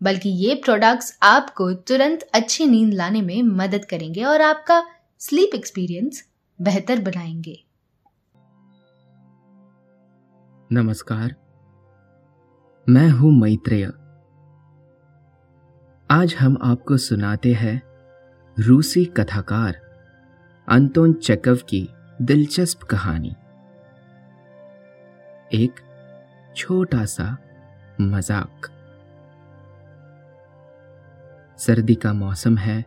[0.00, 4.82] बल्कि ये प्रोडक्ट्स आपको तुरंत अच्छी नींद लाने में मदद करेंगे और आपका
[5.18, 6.22] स्लीप एक्सपीरियंस
[6.60, 7.64] बेहतर बनाएँगे।
[10.70, 11.34] नमस्कार,
[12.86, 13.86] मैं हूँ मैत्रेय।
[16.10, 17.82] आज हम आपको सुनाते हैं
[18.56, 19.80] रूसी कथाकार
[20.68, 21.88] अंतोन चेकव की
[22.22, 23.34] दिलचस्प कहानी।
[25.54, 25.80] एक
[26.56, 27.36] छोटा सा
[28.00, 28.75] मज़ाक।
[31.58, 32.80] सर्दी का मौसम है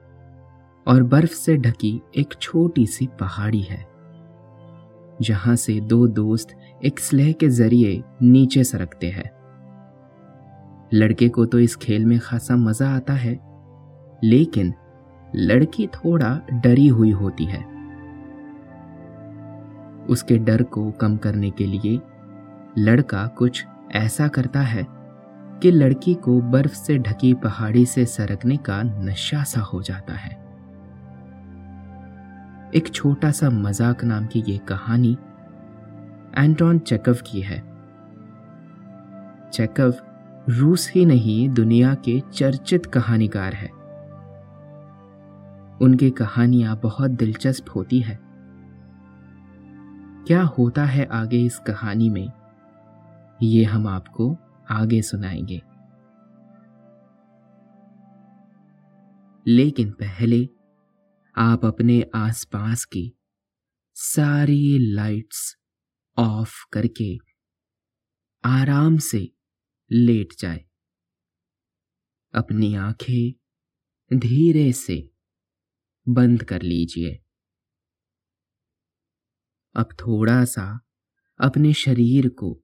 [0.87, 3.85] और बर्फ़ से ढकी एक छोटी सी पहाड़ी है,
[5.19, 9.29] जहाँ से दो दोस्त एक स्लेह के ज़रिए नीचे सरकते हैं।
[10.93, 13.33] लड़के को तो इस खेल में खासा मज़ा आता है,
[14.21, 14.73] लेकिन
[15.27, 17.63] लड़की थोड़ा डरी हुई होती है।
[20.05, 21.99] उसके डर को कम करने के लिए
[22.77, 24.83] लड़का कुछ ऐसा करता है
[25.63, 30.49] कि लड़की को बर्फ़ से ढकी पहाड़ी से सरकने का नशा सा हो जाता है।
[32.75, 35.17] एक छोटा सा मज़ाक नाम की यह कहानी
[36.37, 37.59] एंटोन चेकव की है।
[39.53, 39.93] चेकव
[40.49, 43.69] रूस ही नहीं, दुनिया के चर्चित कहानीकार है।
[45.81, 48.19] उनकी कहानियाँ बहुत दिलचस्प होती है।
[50.27, 52.31] क्या होता है आगे इस कहानी में?
[53.43, 54.37] ये हम आपको
[54.71, 55.61] आगे सुनाएँगे।
[59.47, 60.49] लेकिन पहले
[61.35, 63.17] आप अपने आसपास की
[63.93, 65.57] सारी लाइट्स
[66.17, 67.17] ऑफ़ करके
[68.43, 69.31] आराम से
[69.91, 70.65] लेट जाए।
[72.33, 73.33] अपनी आँखें
[74.19, 75.11] धीरे से
[76.09, 77.23] बंद कर लीजिए।
[79.75, 80.79] अब थोड़ा सा
[81.39, 82.63] अपने शरीर को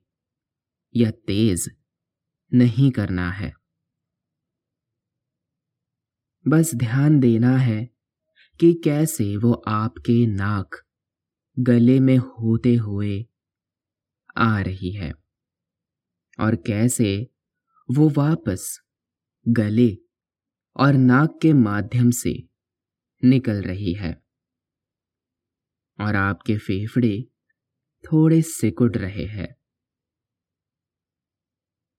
[0.95, 1.71] या तेज
[2.53, 3.53] नहीं करना है।
[6.47, 7.89] बस ध्यान देना है
[8.59, 10.75] कि कैसे वो आपके नाक
[11.59, 13.25] गले में होते हुए
[14.37, 15.13] आ रही है
[16.39, 17.29] और कैसे
[17.89, 18.81] वो वापस
[19.47, 19.97] गले
[20.75, 22.43] और नाक के माध्यम से
[23.23, 24.21] निकल रही है।
[25.99, 27.25] और आपके फेफड़े
[28.03, 29.60] थोड़े सिकुड़ रहे हैं।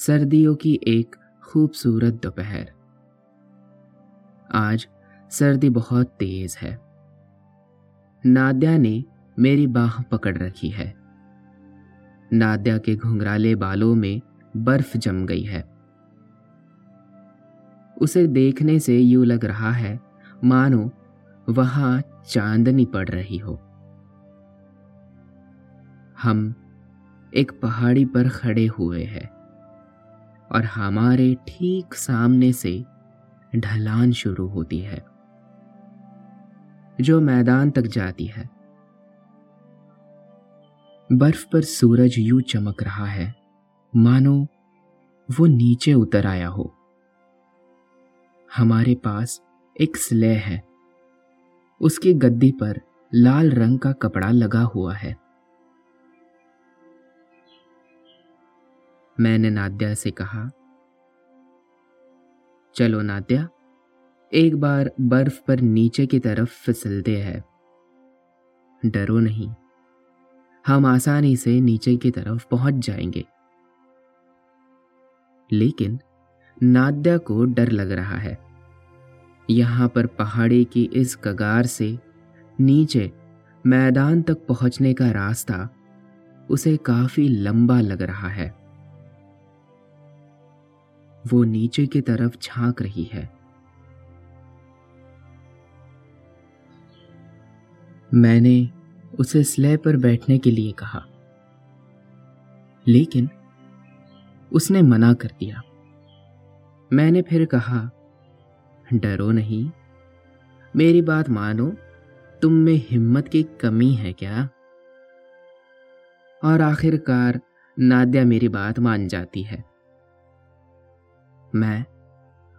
[0.00, 2.72] सर्दियों की एक खूबसूरत दोपहर।
[4.52, 4.88] आज
[5.30, 6.80] सर्दी बहुत तेज है।
[8.26, 9.04] नाद्या ने
[9.38, 10.94] मेरी बाह पकड़ रखी है।
[12.32, 14.20] नाद्या के घुंघराले बालों में
[14.56, 15.70] बर्फ़ जम गई है।
[18.00, 20.00] उसे देखने से यूँ लग रहा है,
[20.44, 20.90] मानो
[21.48, 23.54] वहाँ चांदनी पड़ रही हो।
[26.22, 26.54] हम
[27.34, 29.39] एक पहाड़ी पर खड़े हुए हैं।
[30.50, 32.72] और हमारे ठीक सामने से
[33.56, 35.04] ढलान शुरू होती है,
[37.00, 38.48] जो मैदान तक जाती है।
[41.10, 43.34] बर्फ़ पर सूरज यूँ चमक रहा है,
[43.92, 44.36] मानो
[45.28, 46.72] वो नीचे उतर आया हो।
[48.50, 49.40] हमारे पास
[49.76, 50.62] एक स्ले है,
[51.80, 52.80] उसकी गद्दी पर
[53.12, 55.14] लाल रंग का कपड़ा लगा हुआ है।
[59.20, 60.50] मैंने नाद्या से कहा।
[62.74, 63.48] चलो नाद्या,
[64.32, 67.44] एक बार बर्फ़ पर नीचे की तरफ़ फिसलते हैं।
[68.86, 69.54] डरो नहीं।
[70.66, 73.24] हम आसानी से नीचे की तरफ़ पहुँच जाएँगे।
[75.52, 75.98] लेकिन
[76.62, 78.38] नाद्या को डर लग रहा है।
[79.50, 81.98] यहाँ पर पहाड़ी की इस कगार से
[82.60, 83.12] नीचे
[83.66, 85.68] मैदान तक पहुँचने का रास्ता
[86.50, 88.59] उसे काफ़ी लंबा लग रहा है।
[91.32, 93.40] वो नीचे की तरफ़ झाँक रही है।
[98.14, 98.70] मैंने
[99.18, 101.06] उसे स्ले पर बैठने के लिए कहा।
[102.88, 103.28] लेकिन
[104.52, 105.62] उसने मना कर दिया।
[106.92, 107.90] मैंने फिर कहा,
[108.92, 109.70] डरो नहीं।
[110.76, 111.72] मेरी बात मानो।
[112.42, 114.48] तुम में हिम्मत की कमी है क्या?
[116.44, 117.40] और आखिरकार
[117.78, 119.69] नाद्या मेरी बात मान जाती है।
[121.54, 121.84] मैं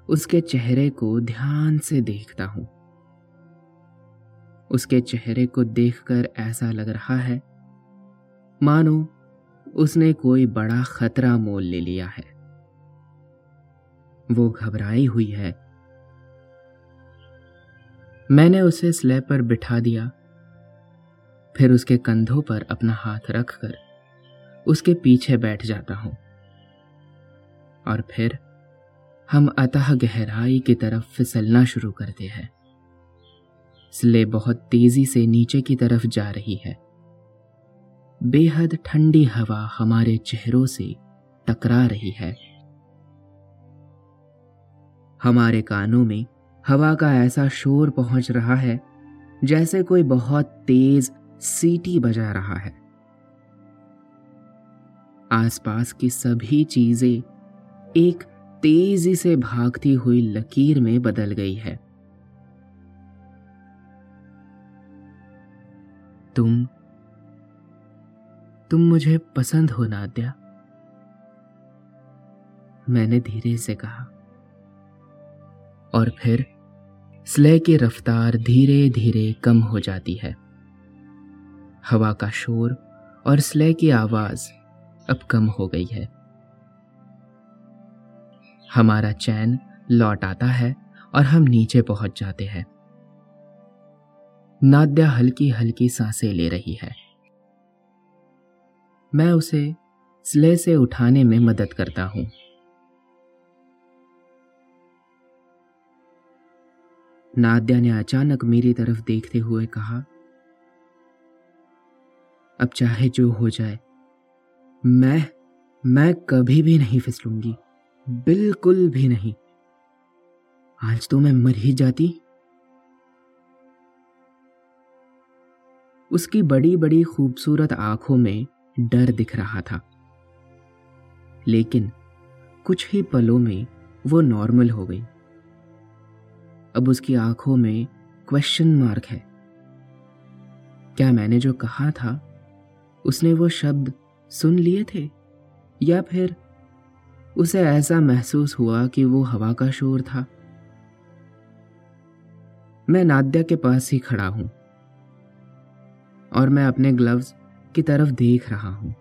[0.09, 2.67] उसके चेहरे को ध्यान से देखता हूँ।
[4.71, 7.41] उसके चेहरे को देखकर ऐसा लग रहा है,
[8.63, 9.07] मानो
[9.75, 12.23] उसने कोई बड़ा खतरा मोल ले लिया है।
[14.31, 15.51] वो घबराई हुई है।
[18.31, 20.11] मैंने उसे स्लैब पर बिठा दिया।
[21.57, 23.77] फिर उसके कंधों पर अपना हाथ रखकर
[24.67, 26.17] उसके पीछे बैठ जाता हूँ।
[27.87, 28.39] और फिर
[29.31, 32.49] हम अतः गहराई की तरफ़ फिसलना शुरू करते हैं।
[33.91, 36.77] स्ले बहुत तेज़ी से नीचे की तरफ़ जा रही है।
[38.23, 40.95] बेहद ठंडी हवा हमारे चेहरों से
[41.47, 42.37] टकरा रही है।
[45.23, 46.25] हमारे कानों में
[46.67, 48.81] हवा का ऐसा शोर पहुँच रहा है,
[49.43, 52.73] जैसे कोई बहुत तेज सीटी बजा रहा है।
[55.31, 57.23] आसपास की सभी चीज़ें
[57.97, 58.30] एक
[58.61, 61.79] तेज़ी से भागती हुई लकीर में बदल गई है।
[66.35, 66.65] तुम
[68.69, 70.33] तुम मुझे पसंद हो नाद्या।
[72.89, 74.03] मैंने धीरे से कहा।
[75.93, 76.45] और फिर
[77.25, 80.35] स्ले की रफ्तार धीरे धीरे कम हो जाती है।
[81.89, 82.73] हवा का शोर
[83.25, 84.49] और स्ले की आवाज़
[85.09, 86.20] अब कम हो गई है।
[88.75, 89.59] हमारा चैन
[89.91, 90.75] लौट आता है
[91.15, 92.65] और हम नीचे पहुँच जाते हैं।
[94.63, 96.91] नाद्या हल्की हल्की साँसें ले रही है।
[99.15, 99.75] मैं उसे
[100.25, 102.25] स्ले से उठाने में मदद करता हूँ।
[107.37, 110.03] नाद्या ने अचानक मेरी तरफ़ देखते हुए कहा,
[112.59, 113.79] अब चाहे जो हो जाए,
[114.85, 115.25] मैं
[115.85, 117.55] मैं कभी भी नहीं फिसलूँगी।
[118.09, 119.33] बिल्कुल भी नहीं।
[120.83, 122.21] आज तो मैं मर ही जाती।
[126.11, 128.47] उसकी बड़ी बड़ी खूबसूरत आँखों में
[128.79, 129.81] डर दिख रहा था।
[131.47, 131.91] लेकिन
[132.65, 133.67] कुछ ही पलों में
[134.07, 135.01] वो नॉर्मल हो गई।
[136.75, 137.87] अब उसकी आँखों में
[138.29, 139.25] क्वेश्चन मार्क है।
[140.97, 142.27] क्या मैंने जो कहा था,
[143.05, 143.93] उसने वो शब्द
[144.29, 145.09] सुन लिए थे?
[145.83, 146.35] या फिर
[147.37, 150.25] उसे ऐसा महसूस हुआ कि वो हवा का शोर था।
[152.89, 154.49] मैं नाद्या के पास ही खड़ा हूँ।
[156.35, 157.35] और मैं अपने ग्लव्स
[157.75, 158.95] की तरफ़ देख रहा हूँ।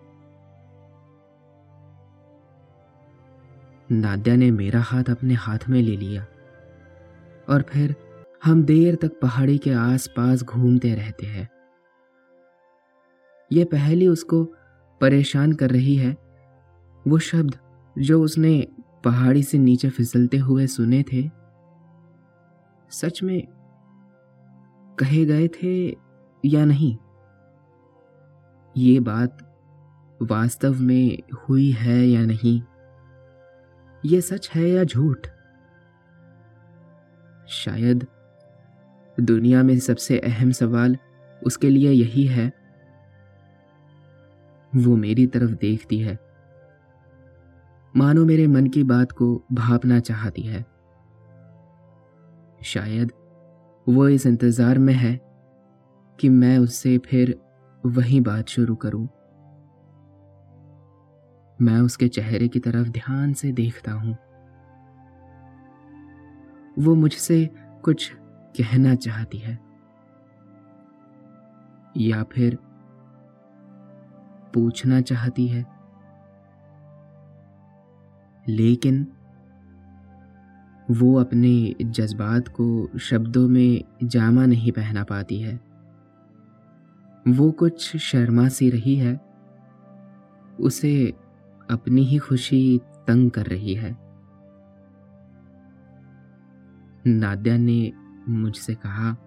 [3.91, 6.25] नाद्या ने मेरा हाथ अपने हाथ में ले लिया
[7.49, 7.95] और फिर
[8.43, 11.49] हम देर तक पहाड़ी के आसपास घूमते रहते हैं।
[13.51, 14.43] ये पहली उसको
[15.01, 16.17] परेशान कर रही है।
[17.07, 17.55] वो शब्द
[17.97, 18.67] जो उसने
[19.05, 21.29] पहाड़ी से नीचे फिसलते हुए सुने थे,
[22.89, 23.47] सच में
[24.99, 25.87] कहे गए थे
[26.45, 26.97] या नहीं?
[28.77, 29.37] ये बात
[30.21, 32.61] वास्तव में हुई है या नहीं?
[34.05, 35.27] ये सच है या झूठ?
[37.47, 38.07] शायद
[39.19, 40.97] दुनिया में सबसे अहम सवाल
[41.45, 42.51] उसके लिए यही है।
[44.75, 46.30] वो मेरी तरफ़ देखती है।
[47.97, 50.65] मानो मेरे मन की बात को भापना चाहती है।
[52.63, 53.11] शायद
[53.89, 55.19] वो इस इंतज़ार में है
[56.19, 57.41] कि मैं उससे फिर
[57.85, 59.07] वही बात शुरू करूँ।
[61.61, 64.17] मैं उसके चेहरे की तरफ़ ध्यान से देखता हूँ।
[66.79, 67.49] वो मुझसे
[67.83, 68.11] कुछ
[68.57, 69.59] कहना चाहती है।
[71.97, 72.57] या फिर
[74.53, 75.70] पूछना चाहती है
[78.49, 79.07] लेकिन
[80.91, 85.59] वो अपने जज्बात को शब्दों में जामा नहीं पहना पाती है।
[87.27, 89.21] वो कुछ शर्मा सी रही है।
[90.59, 91.13] उसे
[91.71, 93.97] अपनी ही खुशी तंग कर रही है।
[97.07, 97.93] नाद्या ने
[98.29, 99.17] मुझसे कहा,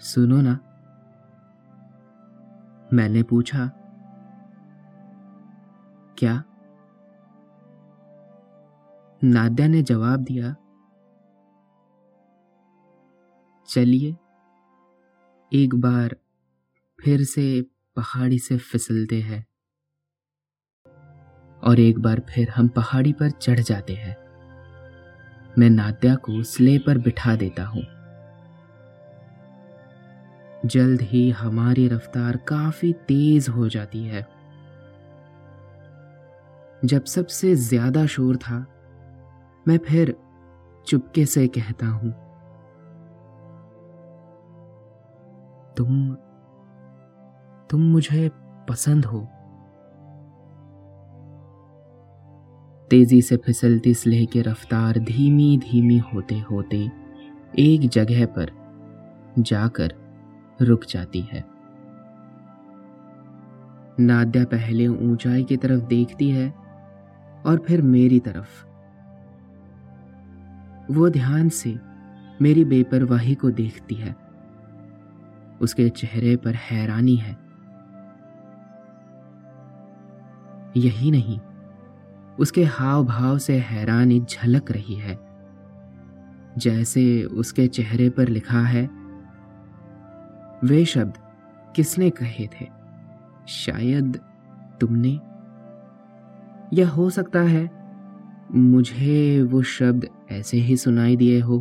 [0.00, 0.58] सुनो ना,
[2.92, 3.70] मैंने पूछा
[6.24, 6.44] क्या।
[9.24, 10.56] नाद्या ने जवाब दिया,
[13.68, 14.16] चलिए,
[15.52, 16.16] एक बार
[17.04, 17.62] फिर से
[17.96, 19.46] पहाड़ी से फिसलते हैं
[21.62, 24.16] और एक बार फिर हम पहाड़ी पर चढ़ जाते हैं।
[25.58, 27.82] मैं नाद्या को स्ले पर बिठा देता हूँ।
[30.66, 34.33] जल्द ही हमारी रफ्तार काफ़ी तेज हो जाती है।
[36.84, 38.58] जब सबसे ज़्यादा शोर था,
[39.66, 40.14] मैं फिर
[40.86, 42.10] चुपके से कहता हूँ,
[45.76, 46.14] तुम
[47.70, 48.28] तुम मुझे
[48.68, 49.20] पसंद हो।
[52.90, 56.78] तेज़ी से फिसलती स्लेह की रफ्तार धीमी धीमी होते होते
[57.58, 58.50] एक जगह पर
[59.40, 59.94] जाकर
[60.60, 61.44] रुक जाती है।
[64.00, 66.52] नाद्या पहले ऊंचाई की तरफ़ देखती है
[67.46, 68.66] और फिर मेरी तरफ़।
[70.92, 71.78] वो ध्यान से
[72.42, 74.16] मेरी बेपरवाही को देखती है।
[75.60, 77.44] उसके चेहरे पर हैरानी है।
[80.76, 81.40] यही नहीं,
[82.38, 85.18] उसके हाव भाव से हैरानी झलक रही है।
[86.58, 88.90] जैसे उसके चेहरे पर लिखा है,
[90.64, 91.14] वे शब्द
[91.76, 92.66] किसने कहे थे?
[93.48, 94.20] शायद
[94.80, 95.20] तुमने
[96.72, 97.70] या हो सकता है
[98.52, 101.58] मुझे वो शब्द ऐसे ही सुनाई दिए हो।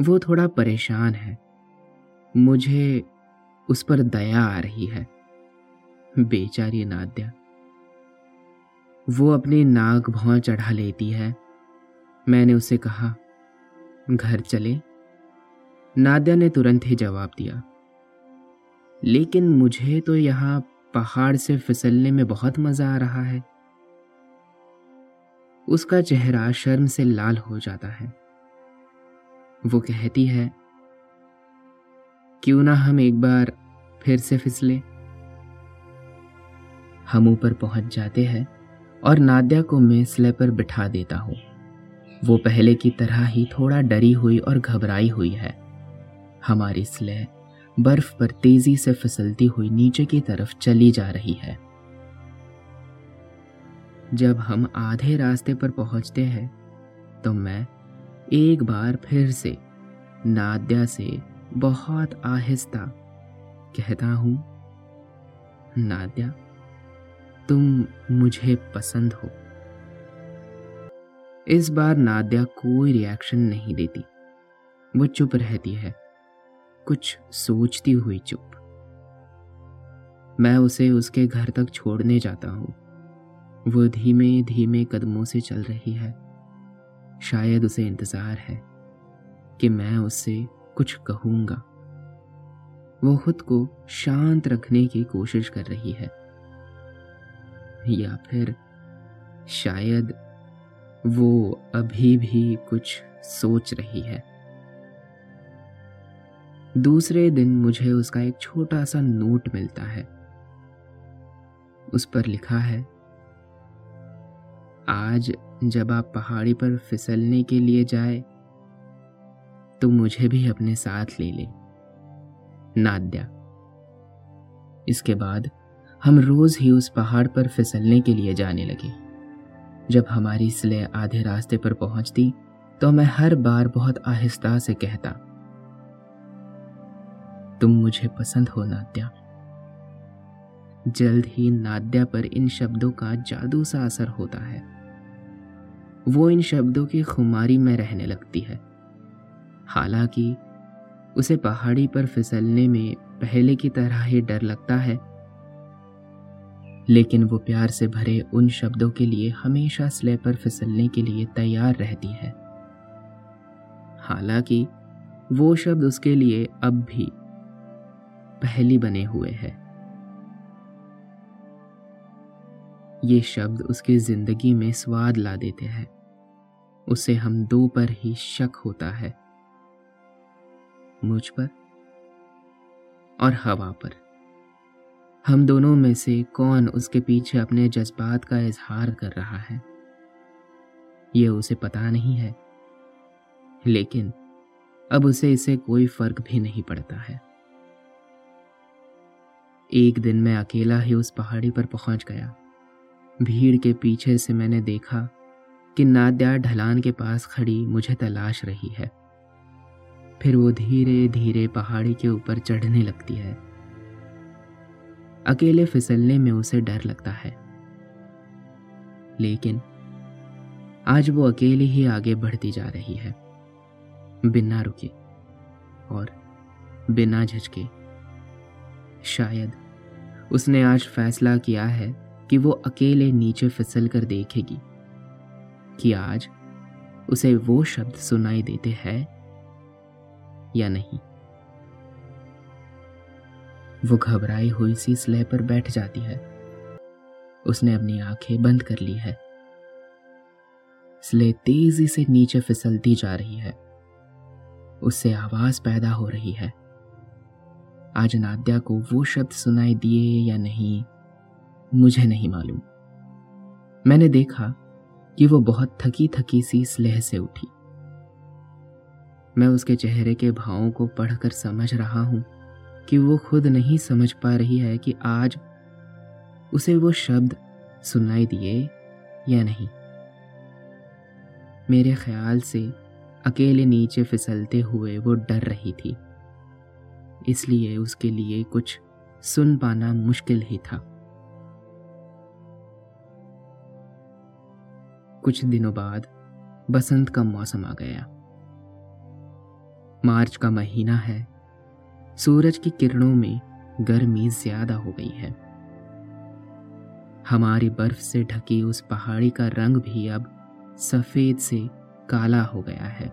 [0.00, 1.38] वो थोड़ा परेशान है।
[2.36, 3.04] मुझे
[3.70, 5.06] उस पर दया आ रही है।
[6.18, 7.32] बेचारी नाद्या,
[9.10, 11.34] वो अपनी नाक भौं चढ़ा लेती है।
[12.28, 13.14] मैंने उसे कहा,
[14.10, 14.80] घर चले।
[15.98, 17.62] नाद्या ने तुरंत ही जवाब दिया,
[19.04, 20.60] लेकिन मुझे तो यहाँ
[20.94, 23.42] पहाड़ से फिसलने में बहुत मज़ा आ रहा है।
[25.68, 28.06] उसका चेहरा शर्म से लाल हो जाता है।
[29.66, 30.50] वो कहती है,
[32.42, 33.52] क्यों ना हम एक बार
[34.02, 34.80] फिर से फिसले?
[37.12, 38.46] हम ऊपर पहुँच जाते हैं
[39.02, 41.36] और नाद्या को मैं स्ले पर बिठा देता हूँ।
[42.24, 45.56] वो पहले की तरह ही थोड़ा डरी हुई और घबराई हुई है।
[46.46, 47.26] हमारी स्लेह
[47.78, 51.58] बर्फ़ पर तेज़ी से फिसलती हुई नीचे की तरफ़ चली जा रही है।
[54.14, 56.50] जब हम आधे रास्ते पर पहुँचते हैं
[57.22, 57.66] तो मैं
[58.32, 59.56] एक बार फिर से
[60.26, 61.22] नाद्या से
[61.54, 62.84] बहुत आहिस्ता
[63.76, 64.34] कहता हूँ,
[65.78, 66.28] नाद्या,
[67.48, 69.28] तुम मुझे पसंद हो।
[71.46, 74.00] इस बार नाद्या कोई रिएक्शन नहीं देती।
[74.94, 75.94] वो चुप रहती है।
[76.88, 78.50] कुछ सोचती हुई चुप।
[80.40, 82.74] मैं उसे उसके घर तक छोड़ने जाता हूँ।
[83.68, 86.10] वो धीमे धीमे कदमों से चल रही है।
[87.22, 88.62] शायद उसे इंतज़ार है
[89.60, 91.62] कि मैं उससे कुछ कहूँगा।
[93.04, 96.10] वो खुद को शांत रखने की कोशिश कर रही है।
[97.88, 98.54] या फिर
[99.48, 100.14] शायद
[101.06, 104.27] वो अभी भी कुछ सोच रही है।
[106.78, 110.02] दूसरे दिन मुझे उसका एक छोटा सा नोट मिलता है।
[111.86, 112.80] उस पर लिखा है,
[114.88, 115.32] आज
[115.64, 118.18] जब आप पहाड़ी पर फिसलने के लिए जाए
[119.82, 121.46] तो मुझे भी अपने साथ ले ले।
[122.76, 123.22] नाद्या,
[124.88, 125.50] इसके बाद
[126.02, 128.92] हम रोज ही उस पहाड़ पर फिसलने के लिए जाने लगे।
[129.90, 132.32] जब हमारी स्ले आधे रास्ते पर पहुँचती
[132.80, 135.10] तो मैं हर बार बहुत आहिस्ता से कहता
[137.60, 139.10] तुम मुझे पसंद हो नाद्या
[140.88, 144.62] जल्द ही नाद्या पर इन शब्दों का जादू सा असर होता है।
[146.08, 148.60] वो इन शब्दों की खुमारी में रहने लगती है।
[149.66, 150.36] हालाँकि,
[151.16, 154.98] उसे पहाड़ी पर फिसलने में पहले की तरह ही डर लगता है।
[156.88, 161.24] लेकिन वो प्यार से भरे उन शब्दों के लिए हमेशा स्ले पर फिसलने के लिए
[161.24, 162.34] तैयार रहती है।
[164.00, 164.66] हालाँकि,
[165.32, 167.12] वो शब्द उसके लिए अब भी
[168.42, 169.68] पहली बने हुए है।
[173.04, 175.86] ये शब्द उसकी ज़िंदगी में स्वाद ला देते हैं।
[176.88, 179.18] उसे हम दो पर ही शक होता है।
[181.04, 181.48] मुझ पर
[183.20, 183.90] और हवा पर।
[185.26, 189.62] हम दोनों में से कौन उसके पीछे अपने जज्बात का इजहार कर रहा है?
[191.16, 192.36] यह उसे पता नहीं है।
[193.66, 194.12] लेकिन
[194.92, 197.27] अब उसे इसे कोई फ़र्क भी नहीं पड़ता है।
[199.74, 202.34] एक दिन मैं अकेला ही उस पहाड़ी पर पहुँच गया।
[203.22, 205.08] भीड़ के पीछे से मैंने देखा
[205.76, 208.90] कि नाद्या ढलान के पास खड़ी मुझे तलाश रही है।
[210.22, 213.38] फिर वो धीरे धीरे पहाड़ी के ऊपर चढ़ने लगती है।
[215.26, 217.36] अकेले फिसलने में उसे डर लगता है।
[219.20, 219.60] लेकिन
[220.86, 223.14] आज वो अकेले ही आगे बढ़ती जा रही है।
[224.26, 224.90] बिना रुके
[225.94, 226.10] और
[226.90, 227.77] बिना झचके
[229.04, 229.52] शायद।
[230.32, 231.96] उसने आज फैसला किया है
[232.30, 234.58] कि वो अकेले नीचे फिसल कर देखेगी।
[235.80, 236.28] कि आज
[237.10, 239.18] उसे वो शब्द सुनाई देते हैं
[240.56, 240.98] या नहीं।
[243.88, 246.38] वो घबराई हुई सी स्लेह पर बैठ जाती है।
[247.46, 249.20] उसने अपनी आँखें बंद कर ली है।
[251.02, 253.52] स्ले तेज़ी से नीचे फिसलती जा रही है।
[254.82, 256.67] उससे आवाज़ पैदा हो रही है।
[257.98, 260.84] आज नाद्या को वो शब्द सुनाई दिए या नहीं,
[261.74, 262.60] मुझे नहीं मालूम।
[263.86, 264.54] मैंने देखा
[265.18, 267.46] कि वो बहुत थकी थकी सी स्लेह से उठी।
[269.38, 272.24] मैं उसके चेहरे के भावों को पढ़कर समझ रहा हूँ
[272.88, 275.38] कि वो खुद नहीं समझ पा रही है कि आज
[276.54, 277.36] उसे वो शब्द
[277.84, 278.68] सुनाई दिए
[279.28, 279.68] या नहीं।
[281.70, 282.72] मेरे ख्याल से
[283.26, 285.96] अकेले नीचे फिसलते हुए वो डर रही थी।
[287.28, 288.80] इसलिए उसके लिए कुछ
[289.24, 290.80] सुन पाना मुश्किल ही था।
[295.24, 296.06] कुछ दिनों बाद
[296.70, 298.06] बसंत का मौसम आ गया।
[300.04, 301.26] मार्च का महीना है।
[302.16, 303.40] सूरज की किरणों में
[303.80, 305.30] गर्मी ज़्यादा हो गई है।
[307.28, 310.34] हमारी बर्फ़ से ढकी उस पहाड़ी का रंग भी अब
[310.78, 311.68] सफ़ेद से
[312.10, 313.08] काला हो गया है।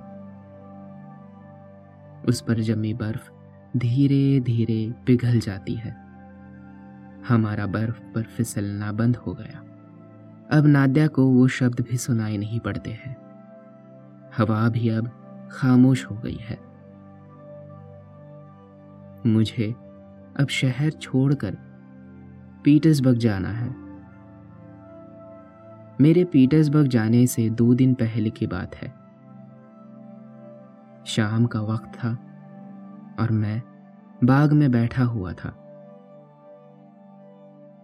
[2.29, 3.29] उस पर जमी बर्फ़
[3.77, 6.05] धीरे धीरे पिघल जाती है।
[7.27, 9.61] हमारा बर्फ़ पर फिसलना बंद हो गया।
[10.57, 13.15] अब नाद्या को वो शब्द भी सुनाई नहीं पड़ते हैं।
[14.37, 15.07] हवा भी अब
[15.51, 16.59] खामोश हो गई है।
[19.33, 19.71] मुझे
[20.39, 21.57] अब शहर छोड़कर
[22.63, 23.75] पीटर्सबर्ग जाना है।
[26.01, 28.93] मेरे पीटर्सबर्ग जाने से दो दिन पहले की बात है।
[31.05, 32.17] शाम का वक्त था।
[33.19, 33.61] और मैं
[34.23, 35.61] बाग में बैठा हुआ था।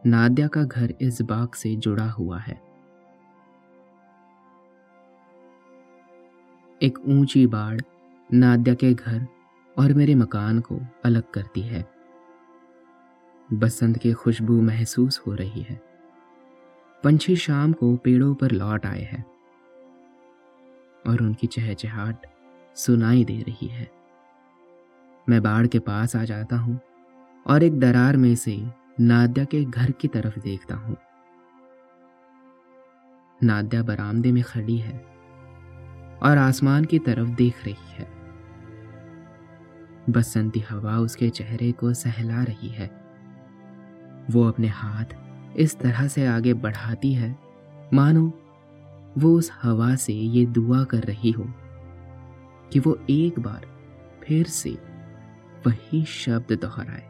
[0.05, 2.61] नाद्या का घर इस बाग से जुड़ा हुआ है।
[6.81, 7.81] एक ऊँची बाड़
[8.33, 9.27] नाद्या के घर
[9.77, 11.89] और मेरे मकान को अलग करती है।
[13.53, 15.81] बसंत की खुशबू महसूस हो रही है।
[17.03, 19.25] पंछी शाम को पेड़ों पर लौट आए हैं
[21.07, 22.25] और उनकी चहचहाट
[22.75, 24.00] सुनाई दे रही है।
[25.29, 26.79] मैं बाढ़ के पास आ जाता हूँ
[27.45, 28.57] और एक दरार में से
[28.99, 30.97] नाद्या के घर की तरफ़ देखता हूँ।
[33.43, 34.97] नाद्या बरामदे में खड़ी है
[36.23, 38.07] और आसमान की तरफ़ देख रही है।
[40.09, 42.89] बसंती हवा उसके चेहरे को सहला रही है।
[44.31, 45.15] वो अपने हाथ
[45.57, 47.35] इस तरह से आगे बढ़ाती है,
[47.93, 48.27] मानो
[49.17, 51.45] वो उस हवा से ये दुआ कर रही हो
[52.73, 53.65] कि वो एक बार
[54.23, 54.77] फिर से
[55.67, 57.09] वही शब्द दोहराए।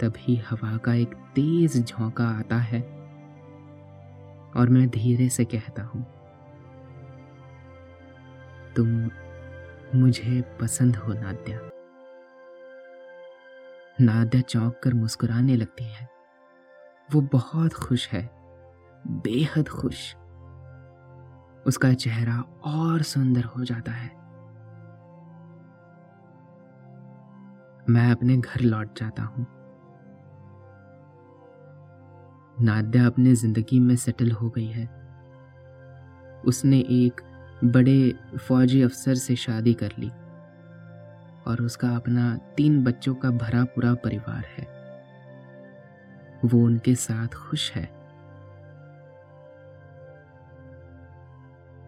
[0.00, 2.80] तभी हवा का एक तेज झोंका आता है
[4.56, 6.04] और मैं धीरे से कहता हूँ,
[8.76, 8.88] तुम
[9.94, 11.58] मुझे पसंद हो, नाद्या।
[14.00, 16.08] नाद्या चौंक कर मुस्कुराने लगती है।
[17.08, 18.28] वो बहुत खुश है,
[19.06, 20.14] बेहद खुश।
[21.66, 24.21] उसका चेहरा और सुंदर हो जाता है।
[27.90, 29.46] मैं अपने घर लौट जाता हूँ।
[32.60, 34.86] नाद्या अपने ज़िंदगी में सेटल हो गई है।
[36.46, 37.20] उसने एक
[37.64, 40.08] बड़े फौजी अफसर से शादी कर ली
[41.46, 44.66] और उसका अपना तीन बच्चों का भरा पूरा परिवार है।
[46.44, 47.84] वो उनके साथ खुश है।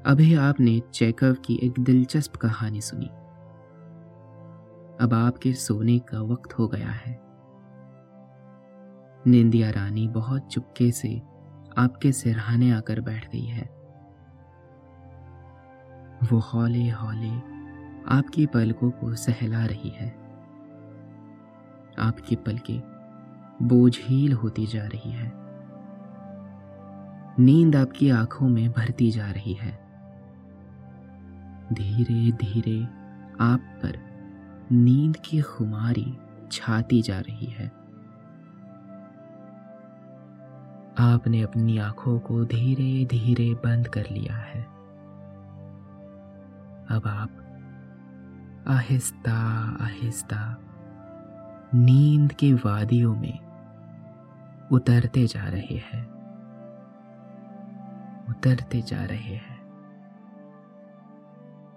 [0.07, 3.11] अभी आपने चेकव की एक दिलचस्प कहानी सुनी।
[5.01, 7.21] अब आपके सोने का वक्त हो गया है।
[9.27, 11.23] निंदिया रानी बहुत चुपके से
[11.79, 13.65] आपके सिरहाने आकर बैठ गई है।
[16.33, 17.39] वो हौले हौले
[18.09, 20.09] आपकी पलकों को सहला रही है।
[21.99, 22.83] आपकी पलकें
[23.63, 25.33] बोझील होती जा रही है।
[27.39, 29.85] नींद आपकी आँखों में भरती जा रही है।
[31.73, 32.85] धीरे धीरे
[33.41, 34.14] आप पर
[34.75, 36.19] नींद की खुमारी
[36.53, 37.67] छाती जा रही है।
[40.99, 44.63] आपने अपनी आँखों को धीरे धीरे बंद कर लिया है।
[46.91, 47.41] अब आप
[48.69, 49.35] आहिस्ता
[49.81, 50.59] आहिस्ता
[51.75, 53.45] नींद के वादियों में
[54.73, 56.15] उतरते जा रहे हैं।
[58.29, 59.65] उतरते जा रहे हैं।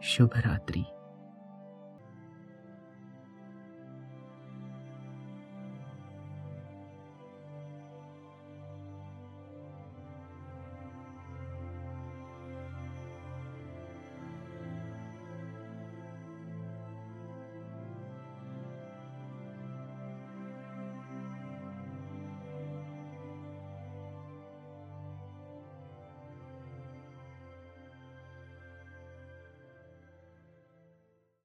[0.03, 0.85] शुभ रात्रि।